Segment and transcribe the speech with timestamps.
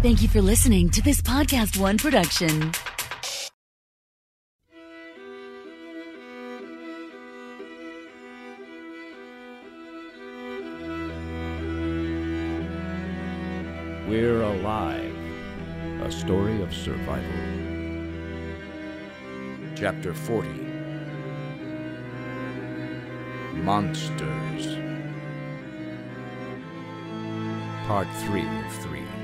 [0.00, 2.70] Thank you for listening to this Podcast One production.
[14.08, 15.16] We're Alive,
[16.02, 17.26] a story of survival.
[19.74, 20.48] Chapter 40
[23.64, 24.76] Monsters.
[27.88, 29.17] Part 3 of 3.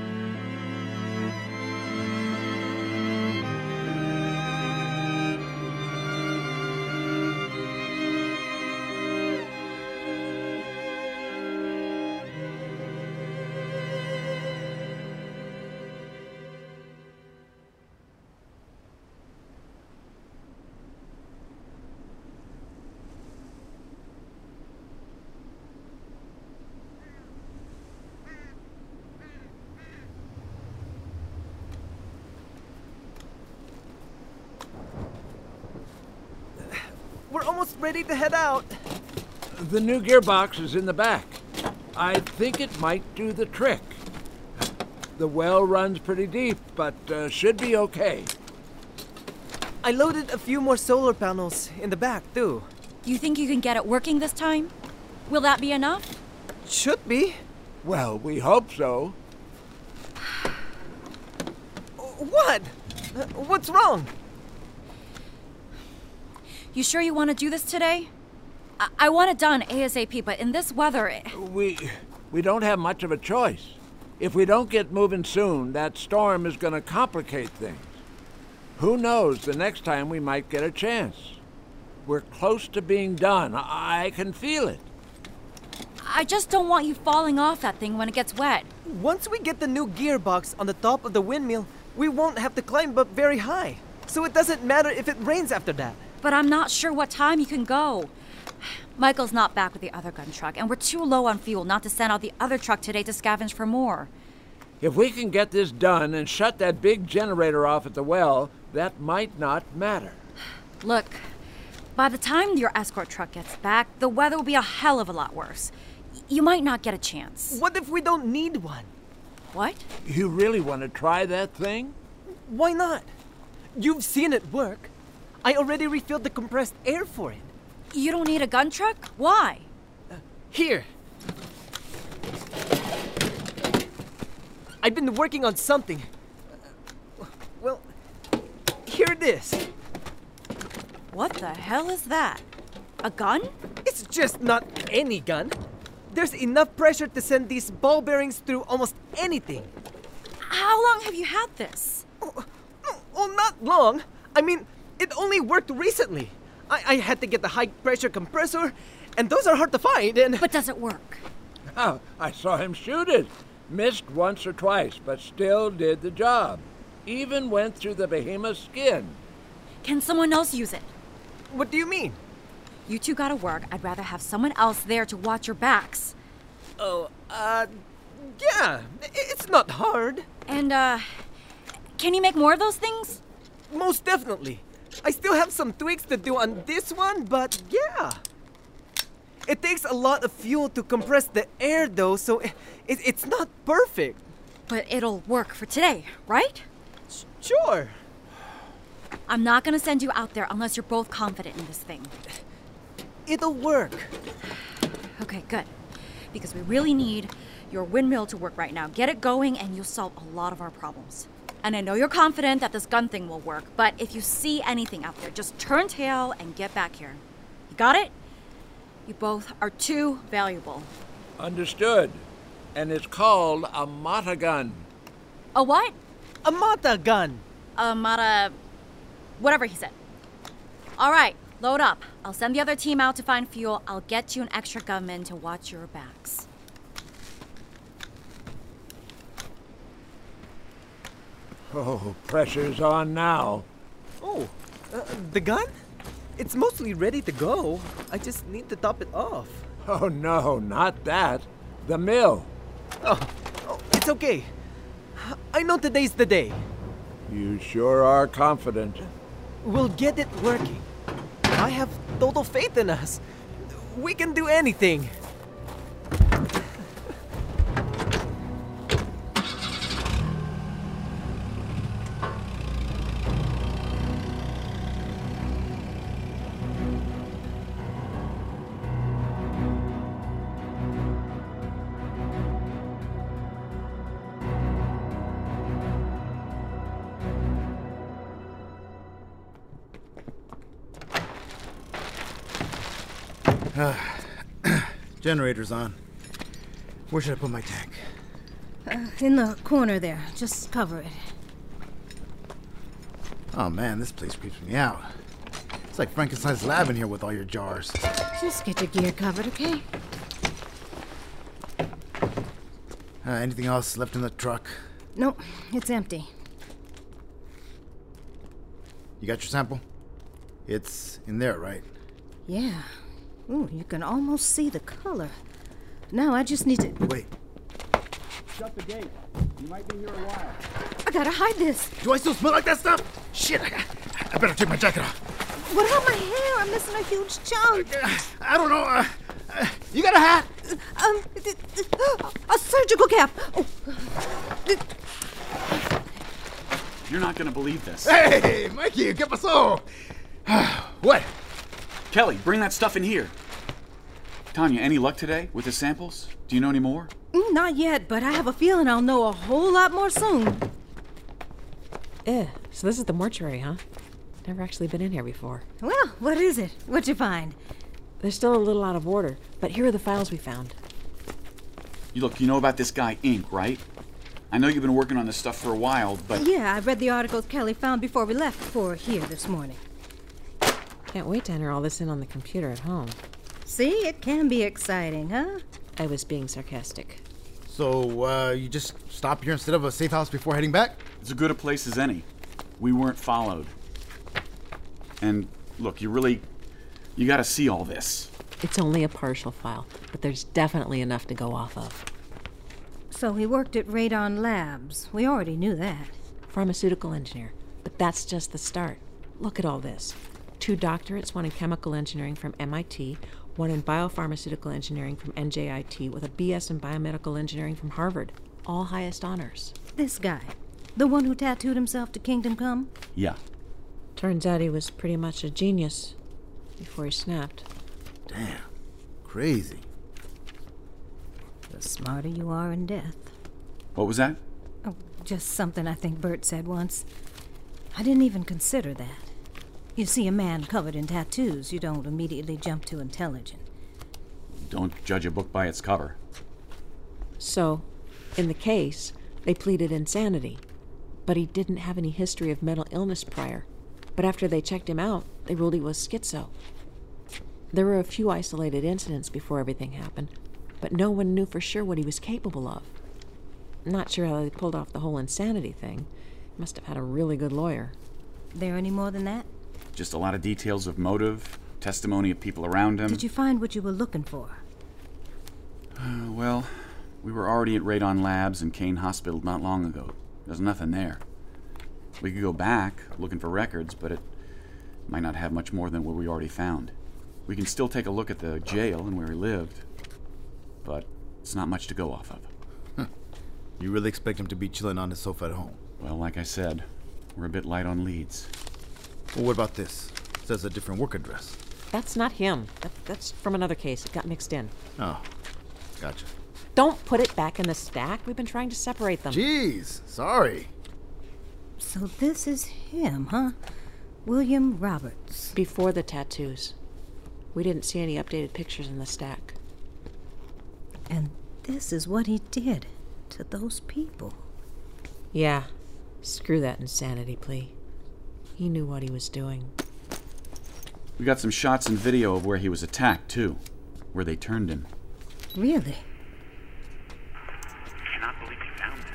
[37.55, 38.65] Almost ready to head out.
[39.69, 41.25] The new gearbox is in the back.
[41.95, 43.79] I think it might do the trick.
[45.19, 48.25] The well runs pretty deep, but uh, should be okay.
[49.85, 52.61] I loaded a few more solar panels in the back, too.
[53.05, 54.69] You think you can get it working this time?
[55.29, 56.19] Will that be enough?
[56.67, 57.35] Should be.
[57.85, 59.13] Well, we hope so.
[62.17, 62.61] What?
[63.15, 64.05] Uh, What's wrong?
[66.75, 68.09] You sure you want to do this today?
[68.81, 71.77] I, I want it done ASAP, but in this weather, it- We
[72.33, 73.75] we don't have much of a choice.
[74.19, 77.79] If we don't get moving soon, that storm is going to complicate things.
[78.79, 79.39] Who knows?
[79.45, 81.15] The next time we might get a chance.
[82.05, 83.55] We're close to being done.
[83.55, 84.79] I, I can feel it.
[86.05, 88.65] I just don't want you falling off that thing when it gets wet.
[88.85, 92.53] Once we get the new gearbox on the top of the windmill, we won't have
[92.55, 93.77] to climb up very high.
[94.07, 95.95] So it doesn't matter if it rains after that.
[96.25, 98.09] But I'm not sure what time you can go.
[98.97, 101.83] Michael's not back with the other gun truck, and we're too low on fuel not
[101.83, 104.09] to send out the other truck today to scavenge for more.
[104.81, 108.49] If we can get this done and shut that big generator off at the well,
[108.73, 110.13] that might not matter.
[110.83, 111.05] Look,
[111.95, 115.07] by the time your escort truck gets back, the weather will be a hell of
[115.07, 115.71] a lot worse.
[116.11, 117.55] Y- You might not get a chance.
[117.59, 118.85] What if we don't need one?
[119.53, 119.75] What?
[120.07, 121.93] You really want to try that thing?
[122.49, 123.03] Why not?
[123.77, 124.89] You've seen it work.
[125.45, 127.37] I already refilled the compressed air for it.
[127.93, 128.97] You don't need a gun truck?
[129.15, 129.59] Why?
[130.09, 130.15] Uh,
[130.49, 130.85] here.
[134.81, 136.01] I've been working on something.
[137.21, 137.25] Uh,
[137.61, 137.79] well,
[138.87, 139.53] here it is.
[141.13, 142.41] What the hell is that?
[143.03, 143.41] A gun?
[143.85, 145.51] It's just not any gun.
[146.11, 149.63] There's enough pressure to send these ball bearings through almost anything.
[150.39, 152.07] How long have you had this?
[152.19, 152.45] Oh,
[153.13, 154.01] oh, not long.
[154.35, 154.65] I mean,
[154.99, 156.29] it only worked recently.
[156.69, 158.73] I, I had to get the high pressure compressor,
[159.17, 160.39] and those are hard to find, and.
[160.39, 161.17] But does it work?
[161.77, 163.27] Oh, I saw him shoot it.
[163.69, 166.59] Missed once or twice, but still did the job.
[167.05, 169.09] Even went through the behemoth's skin.
[169.83, 170.83] Can someone else use it?
[171.51, 172.13] What do you mean?
[172.87, 173.63] You two gotta work.
[173.73, 176.15] I'd rather have someone else there to watch your backs.
[176.79, 177.65] Oh, uh.
[178.39, 178.81] Yeah,
[179.13, 180.23] it's not hard.
[180.47, 180.99] And, uh,
[181.97, 183.21] can you make more of those things?
[183.73, 184.61] Most definitely.
[185.03, 188.13] I still have some tweaks to do on this one, but yeah.
[189.47, 192.53] It takes a lot of fuel to compress the air, though, so it,
[192.87, 194.19] it, it's not perfect.
[194.67, 196.63] But it'll work for today, right?
[197.41, 197.89] Sure.
[199.29, 202.07] I'm not gonna send you out there unless you're both confident in this thing.
[203.27, 203.93] It'll work.
[205.21, 205.65] Okay, good.
[206.33, 207.29] Because we really need
[207.71, 208.87] your windmill to work right now.
[208.87, 211.27] Get it going, and you'll solve a lot of our problems.
[211.65, 214.61] And I know you're confident that this gun thing will work, but if you see
[214.61, 217.15] anything out there, just turn tail and get back here.
[217.71, 218.11] You got it?
[219.07, 220.83] You both are too valuable.
[221.39, 222.11] Understood.
[222.75, 224.73] And it's called a Mata gun.
[225.55, 225.91] A what?
[226.45, 227.39] A Mata gun.
[227.79, 228.51] A Mata.
[229.39, 229.89] Whatever he said.
[230.99, 232.03] All right, load up.
[232.23, 233.81] I'll send the other team out to find fuel.
[233.87, 236.47] I'll get you an extra gunman to watch your backs.
[241.77, 243.65] Oh, pressure's on now.
[244.23, 244.47] Oh,
[244.93, 245.01] uh,
[245.33, 245.65] the gun?
[246.37, 247.81] It's mostly ready to go.
[248.13, 249.49] I just need to top it off.
[249.85, 251.41] Oh, no, not that.
[251.87, 252.45] The mill.
[253.03, 253.19] Oh,
[253.67, 254.45] oh it's okay.
[255.53, 256.53] I know today's the day.
[257.29, 258.95] You sure are confident.
[259.65, 260.81] We'll get it working.
[261.43, 261.89] I have
[262.21, 263.19] total faith in us.
[263.97, 265.09] We can do anything.
[295.19, 295.95] Generator's on.
[297.09, 297.91] Where should I put my tank?
[299.19, 300.21] In the corner there.
[300.35, 301.07] Just cover it.
[303.53, 305.01] Oh man, this place creeps me out.
[305.89, 307.91] It's like Frankenstein's lab in here with all your jars.
[308.39, 309.81] Just get your gear covered, okay?
[313.27, 314.69] Uh, anything else left in the truck?
[315.15, 315.41] Nope,
[315.73, 316.25] it's empty.
[319.19, 319.81] You got your sample?
[320.67, 321.83] It's in there, right?
[322.47, 322.81] Yeah.
[323.49, 325.29] Ooh, you can almost see the color.
[326.11, 326.89] Now I just need to.
[327.05, 327.25] Wait,
[328.57, 329.09] Shut the gate.
[329.61, 330.51] You might be here a while.
[331.05, 331.89] I gotta hide this.
[332.01, 333.01] do I still smell like that stuff?
[333.33, 333.83] Shit, I,
[334.33, 335.17] I better take my jacket off.
[335.75, 336.59] What about my hair?
[336.59, 337.87] I'm missing a huge chunk.
[338.39, 338.83] I don't know.
[338.83, 339.05] Uh,
[339.53, 340.45] uh, you got a hat?
[341.03, 341.87] Um, th- th-
[342.49, 343.29] a surgical cap.
[343.57, 343.65] Oh,
[347.11, 348.07] You're not gonna believe this.
[348.07, 349.81] Hey, Mikey, get my soul.
[351.01, 351.21] what?
[352.15, 353.29] Kelly, bring that stuff in here.
[354.53, 356.29] Tanya, any luck today with the samples?
[356.47, 357.09] Do you know any more?
[357.33, 360.57] mm, not yet, but I have a feeling I'll know a whole lot more soon.
[362.25, 363.75] Eh, so this is the mortuary, huh?
[364.47, 365.63] Never actually been in here before.
[365.81, 366.71] Well, what is it?
[366.85, 367.53] What'd you find?
[368.19, 370.73] They're still a little out of order, but here are the files we found.
[372.13, 373.77] You look, you know about this guy Ink, right?
[374.53, 376.99] I know you've been working on this stuff for a while, but Yeah, I read
[376.99, 379.75] the articles Kelly found before we left for here this morning.
[381.15, 383.07] Can't wait to enter all this in on the computer at home.
[383.63, 385.59] See, it can be exciting, huh?
[385.97, 387.21] I was being sarcastic.
[387.69, 390.99] So, uh, you just stop here instead of a safe house before heading back?
[391.21, 392.25] it's as good a place as any.
[392.81, 393.65] We weren't followed.
[395.21, 395.47] And
[395.79, 396.41] look, you really
[397.15, 398.29] you gotta see all this.
[398.61, 402.03] It's only a partial file, but there's definitely enough to go off of.
[403.09, 405.07] So he worked at Radon Labs.
[405.13, 406.09] We already knew that.
[406.49, 407.53] Pharmaceutical engineer,
[407.85, 408.97] but that's just the start.
[409.39, 410.13] Look at all this.
[410.65, 413.19] Two doctorates, one in chemical engineering from MIT,
[413.55, 418.31] one in biopharmaceutical engineering from NJIT, with a BS in biomedical engineering from Harvard.
[418.65, 419.75] All highest honors.
[419.95, 420.41] This guy,
[420.97, 422.89] the one who tattooed himself to Kingdom Come?
[423.13, 423.35] Yeah.
[424.15, 426.15] Turns out he was pretty much a genius
[426.79, 427.63] before he snapped.
[428.27, 428.57] Damn.
[429.23, 429.81] Crazy.
[431.69, 433.17] The smarter you are in death.
[433.93, 434.37] What was that?
[434.83, 437.05] Oh, just something I think Burt said once.
[437.95, 439.24] I didn't even consider that.
[439.95, 443.61] You see a man covered in tattoos, you don't immediately jump to intelligent.
[444.69, 446.17] Don't judge a book by its cover.
[447.37, 447.81] So,
[448.35, 449.13] in the case,
[449.45, 450.57] they pleaded insanity.
[451.25, 453.65] But he didn't have any history of mental illness prior.
[454.17, 456.49] But after they checked him out, they ruled he was schizo.
[457.71, 460.29] There were a few isolated incidents before everything happened,
[460.81, 462.83] but no one knew for sure what he was capable of.
[463.85, 466.05] Not sure how they pulled off the whole insanity thing.
[466.57, 467.93] Must have had a really good lawyer.
[468.53, 469.45] There any more than that?
[469.95, 473.07] Just a lot of details of motive, testimony of people around him.
[473.07, 474.49] Did you find what you were looking for?
[475.97, 476.65] Uh, well,
[477.23, 480.11] we were already at Radon Labs and Kane Hospital not long ago.
[480.45, 481.19] There's nothing there.
[482.21, 484.19] We could go back looking for records, but it
[485.07, 486.91] might not have much more than what we already found.
[487.47, 489.79] We can still take a look at the jail and where he lived,
[490.83, 491.05] but
[491.41, 492.39] it's not much to go off of.
[493.79, 495.75] You really expect him to be chilling on his sofa at home?
[495.99, 496.83] Well, like I said,
[497.35, 498.47] we're a bit light on leads.
[499.35, 500.11] Well, what about this?
[500.35, 501.57] It says a different work address.
[501.91, 502.67] That's not him.
[502.81, 504.05] That, that's from another case.
[504.05, 504.69] It got mixed in.
[504.99, 505.21] Oh,
[506.01, 506.25] gotcha.
[506.73, 508.25] Don't put it back in the stack.
[508.25, 509.33] We've been trying to separate them.
[509.33, 510.67] Jeez, sorry.
[511.77, 513.51] So this is him, huh?
[514.25, 515.51] William Roberts.
[515.53, 516.73] Before the tattoos.
[517.53, 519.53] We didn't see any updated pictures in the stack.
[521.09, 521.29] And
[521.63, 522.87] this is what he did
[523.29, 524.33] to those people.
[525.31, 525.63] Yeah.
[526.21, 527.71] Screw that insanity plea.
[528.55, 529.69] He knew what he was doing.
[531.19, 533.57] We got some shots and video of where he was attacked, too,
[534.13, 534.87] where they turned him.
[535.57, 535.97] Really?
[538.13, 539.09] cannot believe he found this.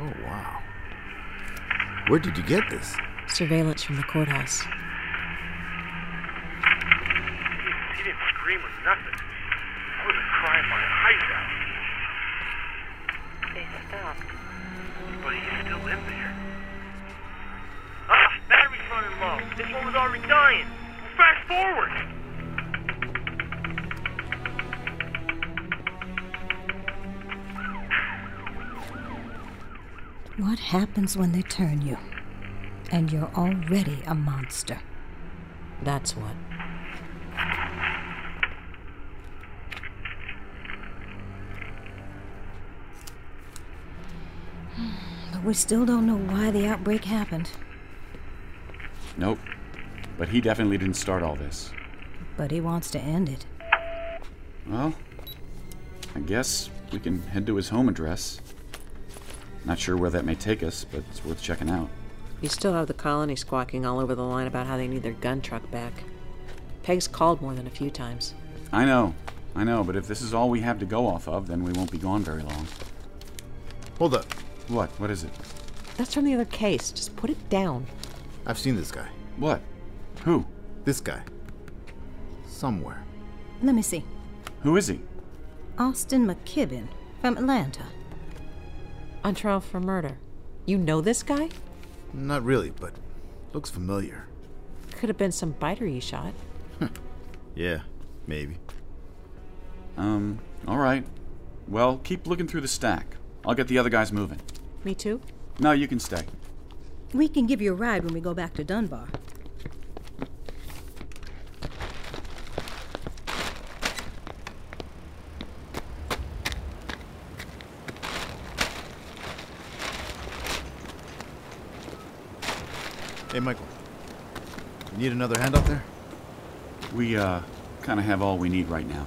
[0.00, 0.62] Oh, wow.
[2.08, 2.96] Where did you get this?
[3.28, 4.62] Surveillance from the courthouse.
[7.96, 9.14] He didn't scream or nothing.
[9.14, 11.50] I wasn't crying my eyes out.
[13.54, 14.35] They stopped.
[15.26, 16.36] But still in there.
[18.08, 19.40] Ah, battery's running low.
[19.56, 20.66] This one was already dying.
[21.16, 21.90] Fast forward.
[30.38, 31.98] What happens when they turn you?
[32.92, 34.78] And you're already a monster.
[35.82, 36.36] That's what.
[45.46, 47.48] We still don't know why the outbreak happened.
[49.16, 49.38] Nope.
[50.18, 51.70] But he definitely didn't start all this.
[52.36, 53.46] But he wants to end it.
[54.66, 54.92] Well,
[56.16, 58.40] I guess we can head to his home address.
[59.64, 61.88] Not sure where that may take us, but it's worth checking out.
[62.40, 65.12] You still have the colony squawking all over the line about how they need their
[65.12, 65.92] gun truck back.
[66.82, 68.34] Peg's called more than a few times.
[68.72, 69.14] I know,
[69.54, 71.72] I know, but if this is all we have to go off of, then we
[71.72, 72.66] won't be gone very long.
[73.98, 74.26] Hold up.
[74.68, 74.90] What?
[75.00, 75.30] What is it?
[75.96, 76.92] That's from the other case.
[76.92, 77.86] Just put it down.
[78.46, 79.08] I've seen this guy.
[79.36, 79.60] What?
[80.24, 80.44] Who?
[80.84, 81.22] This guy.
[82.46, 83.04] Somewhere.
[83.62, 84.04] Let me see.
[84.62, 85.00] Who is he?
[85.78, 86.88] Austin McKibben
[87.20, 87.84] from Atlanta.
[89.24, 90.18] On trial for murder.
[90.66, 91.48] You know this guy?
[92.12, 92.92] Not really, but
[93.52, 94.26] looks familiar.
[94.92, 96.32] Could have been some biter you shot.
[97.56, 97.80] Yeah,
[98.26, 98.58] maybe.
[99.96, 101.06] Um, alright.
[101.66, 103.16] Well, keep looking through the stack.
[103.46, 104.38] I'll get the other guys moving.
[104.86, 105.20] Me too?
[105.58, 106.22] No, you can stay.
[107.12, 109.08] We can give you a ride when we go back to Dunbar.
[123.32, 123.66] Hey, Michael.
[124.92, 125.82] You need another hand out there?
[126.94, 127.40] We, uh,
[127.82, 129.04] kind of have all we need right now.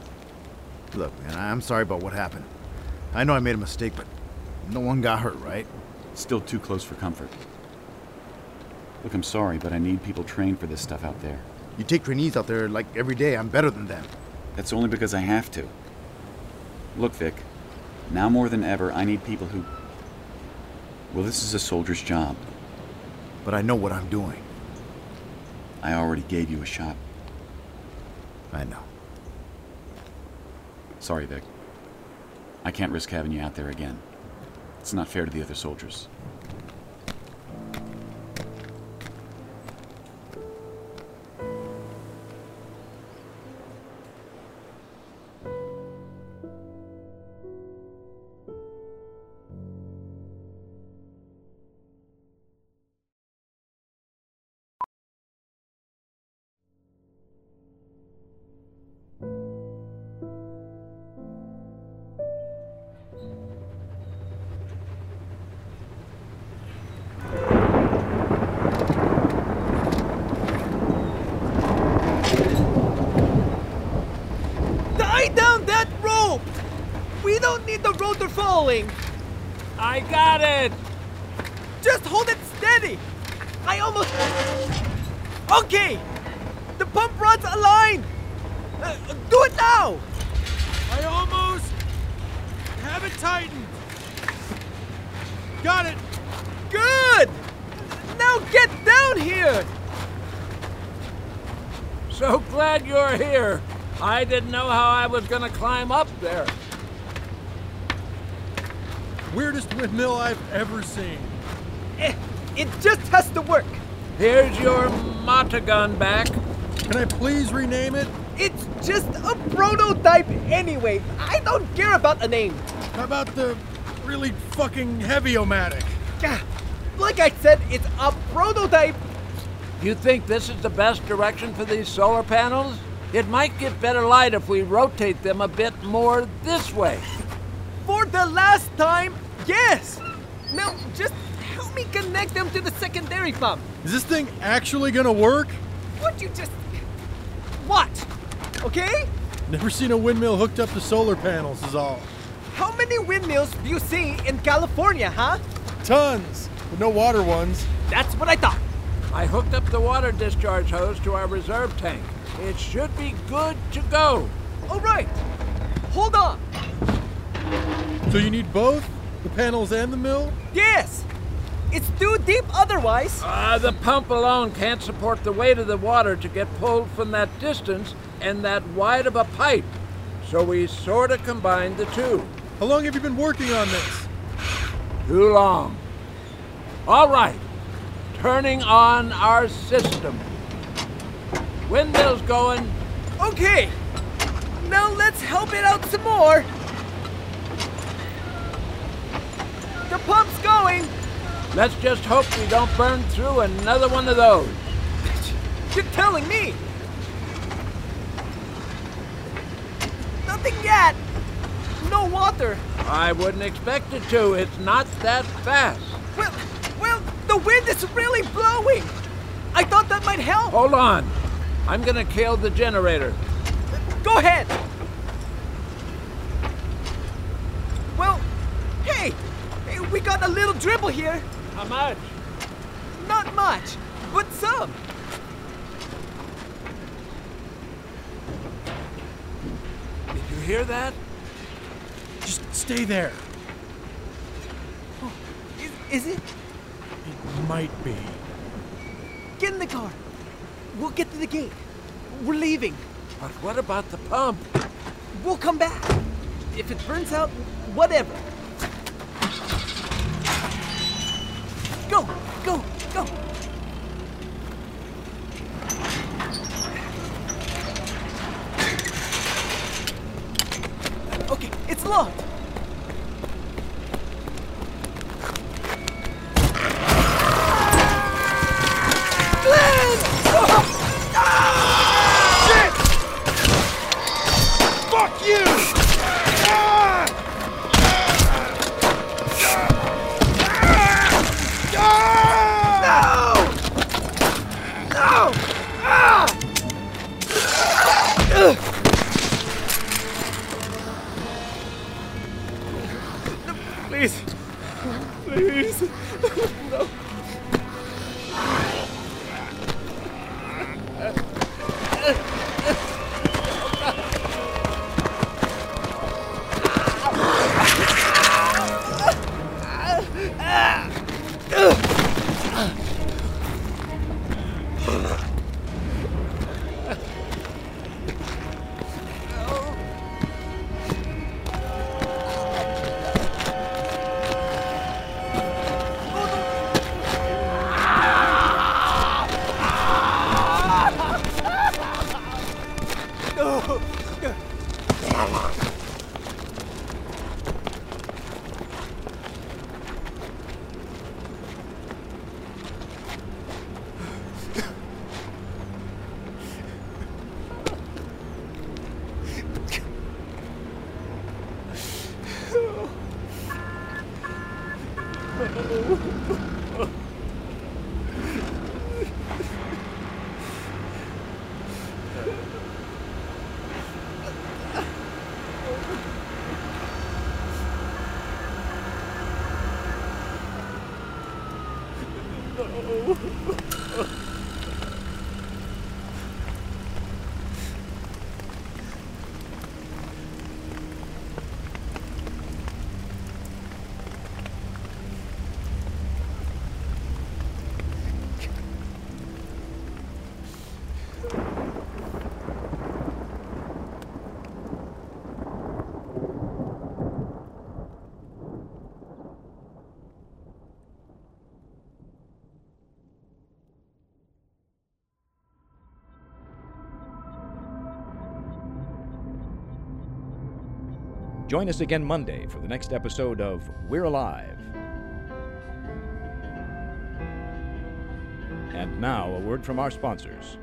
[0.93, 2.43] Look, man, I'm sorry about what happened.
[3.13, 4.05] I know I made a mistake, but
[4.69, 5.65] no one got hurt, right?
[6.13, 7.29] Still too close for comfort.
[9.03, 11.39] Look, I'm sorry, but I need people trained for this stuff out there.
[11.77, 13.37] You take trainees out there like every day.
[13.37, 14.03] I'm better than them.
[14.55, 15.67] That's only because I have to.
[16.97, 17.35] Look, Vic,
[18.11, 19.63] now more than ever, I need people who.
[21.13, 22.35] Well, this is a soldier's job.
[23.45, 24.43] But I know what I'm doing.
[25.81, 26.97] I already gave you a shot.
[28.51, 28.83] I know.
[30.99, 31.43] Sorry, Vic.
[32.65, 33.97] I can't risk having you out there again.
[34.89, 36.07] It's not fair to the other soldiers.
[77.49, 78.87] Don't need the rotor falling!
[79.79, 80.71] I got it!
[81.81, 82.99] Just hold it steady!
[83.65, 84.13] I almost.
[85.51, 85.99] Okay!
[86.77, 88.03] The pump rod's aligned!
[88.79, 88.95] Uh,
[89.31, 89.97] do it now!
[90.91, 91.65] I almost
[92.83, 93.65] have it tightened.
[95.63, 95.97] Got it.
[96.69, 97.29] Good!
[98.19, 99.65] Now get down here!
[102.11, 103.63] So glad you're here.
[103.99, 106.45] I didn't know how I was gonna climb up there.
[109.39, 111.17] Weirdest windmill I've ever seen.
[111.97, 112.13] Eh,
[112.57, 113.63] it just has to work.
[114.17, 114.89] Here's your
[115.23, 116.27] Mata gun back.
[116.79, 118.05] Can I please rename it?
[118.37, 121.01] It's just a prototype anyway.
[121.17, 122.53] I don't care about a name.
[122.95, 123.55] How about the
[124.03, 125.85] really fucking heavy-o-matic?
[126.21, 126.43] Ah,
[126.97, 128.95] Like I said, it's a prototype.
[129.81, 132.77] You think this is the best direction for these solar panels?
[133.13, 136.99] It might get better light if we rotate them a bit more this way.
[137.85, 139.15] For the last time,
[139.49, 139.99] yes.
[140.53, 141.13] Now just
[141.53, 143.61] help me connect them to the secondary pump.
[143.83, 145.47] Is this thing actually gonna work?
[146.01, 146.51] Would you just.
[147.67, 147.89] What?
[148.63, 149.07] Okay?
[149.49, 151.99] Never seen a windmill hooked up to solar panels, is all.
[152.53, 155.39] How many windmills do you see in California, huh?
[155.83, 157.65] Tons, but no water ones.
[157.89, 158.59] That's what I thought.
[159.13, 162.01] I hooked up the water discharge hose to our reserve tank.
[162.41, 164.29] It should be good to go.
[164.69, 165.07] All right.
[165.93, 166.39] Hold on.
[168.11, 168.87] So you need both?
[169.23, 170.31] The panels and the mill?
[170.53, 171.03] Yes.
[171.71, 173.21] It's too deep otherwise.
[173.23, 177.11] Uh, the pump alone can't support the weight of the water to get pulled from
[177.11, 179.65] that distance and that wide of a pipe.
[180.27, 182.25] So we sort of combined the two.
[182.59, 184.07] How long have you been working on this?
[185.07, 185.77] Too long.
[186.87, 187.39] All right.
[188.15, 190.19] Turning on our system.
[191.69, 192.69] Windmill's going.
[193.21, 193.69] Okay.
[194.69, 196.43] Now let's help it out some more.
[199.89, 200.87] The pump's going.
[201.55, 204.47] Let's just hope we don't burn through another one of those.
[205.75, 206.53] You're telling me.
[210.27, 210.95] Nothing yet.
[211.89, 212.57] No water.
[212.85, 214.33] I wouldn't expect it to.
[214.33, 215.81] It's not that fast.
[216.17, 216.33] Well,
[216.79, 218.83] well, the wind is really blowing.
[219.53, 220.51] I thought that might help.
[220.51, 221.09] Hold on.
[221.67, 223.13] I'm gonna kill the generator.
[224.03, 224.47] Go ahead.
[227.97, 228.19] Well,
[228.85, 229.13] hey,
[229.67, 231.21] hey, we got a little dribble here.
[231.55, 231.97] How much?
[233.07, 233.75] Not much,
[234.13, 234.71] but some.
[240.07, 240.93] Did you hear that?
[242.21, 243.11] Just stay there.
[245.01, 245.11] Oh,
[245.59, 246.19] is, is it?
[246.19, 247.95] It might be.
[249.39, 249.91] Get in the car.
[250.77, 251.51] We'll get to the gate.
[252.23, 252.75] We're leaving.
[253.19, 254.37] But what about the pump?
[255.23, 255.83] We'll come back.
[256.57, 257.29] If it burns out,
[257.73, 258.13] whatever.
[421.49, 424.55] Join us again Monday for the next episode of We're Alive.
[428.75, 430.59] And now, a word from our sponsors.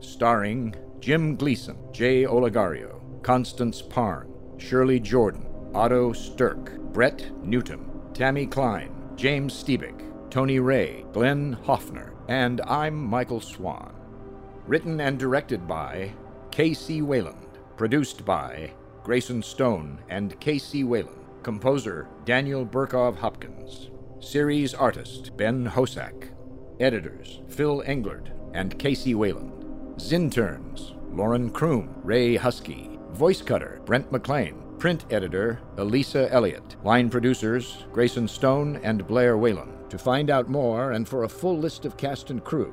[0.00, 8.92] Starring Jim Gleason, Jay Oligario, Constance Parn, Shirley Jordan, Otto Stirk, Brett Newton, Tammy Klein,
[9.16, 13.99] James Stebick, Tony Ray, Glenn Hoffner, and I'm Michael Swan.
[14.70, 16.12] Written and directed by
[16.52, 17.02] K.C.
[17.02, 17.58] Wayland.
[17.76, 18.70] Produced by
[19.02, 20.84] Grayson Stone and K.C.
[20.84, 21.26] Wayland.
[21.42, 23.90] Composer Daniel Burkov Hopkins.
[24.20, 26.28] Series artist Ben Hosack.
[26.78, 29.16] Editors Phil Englert and K.C.
[29.16, 29.64] Wayland.
[29.96, 32.96] Zinterns Lauren Kroom, Ray Husky.
[33.10, 34.62] Voice cutter Brent McLean.
[34.78, 36.76] Print editor Elisa Elliott.
[36.84, 39.72] Line producers Grayson Stone and Blair Whalen.
[39.88, 42.72] To find out more and for a full list of cast and crew,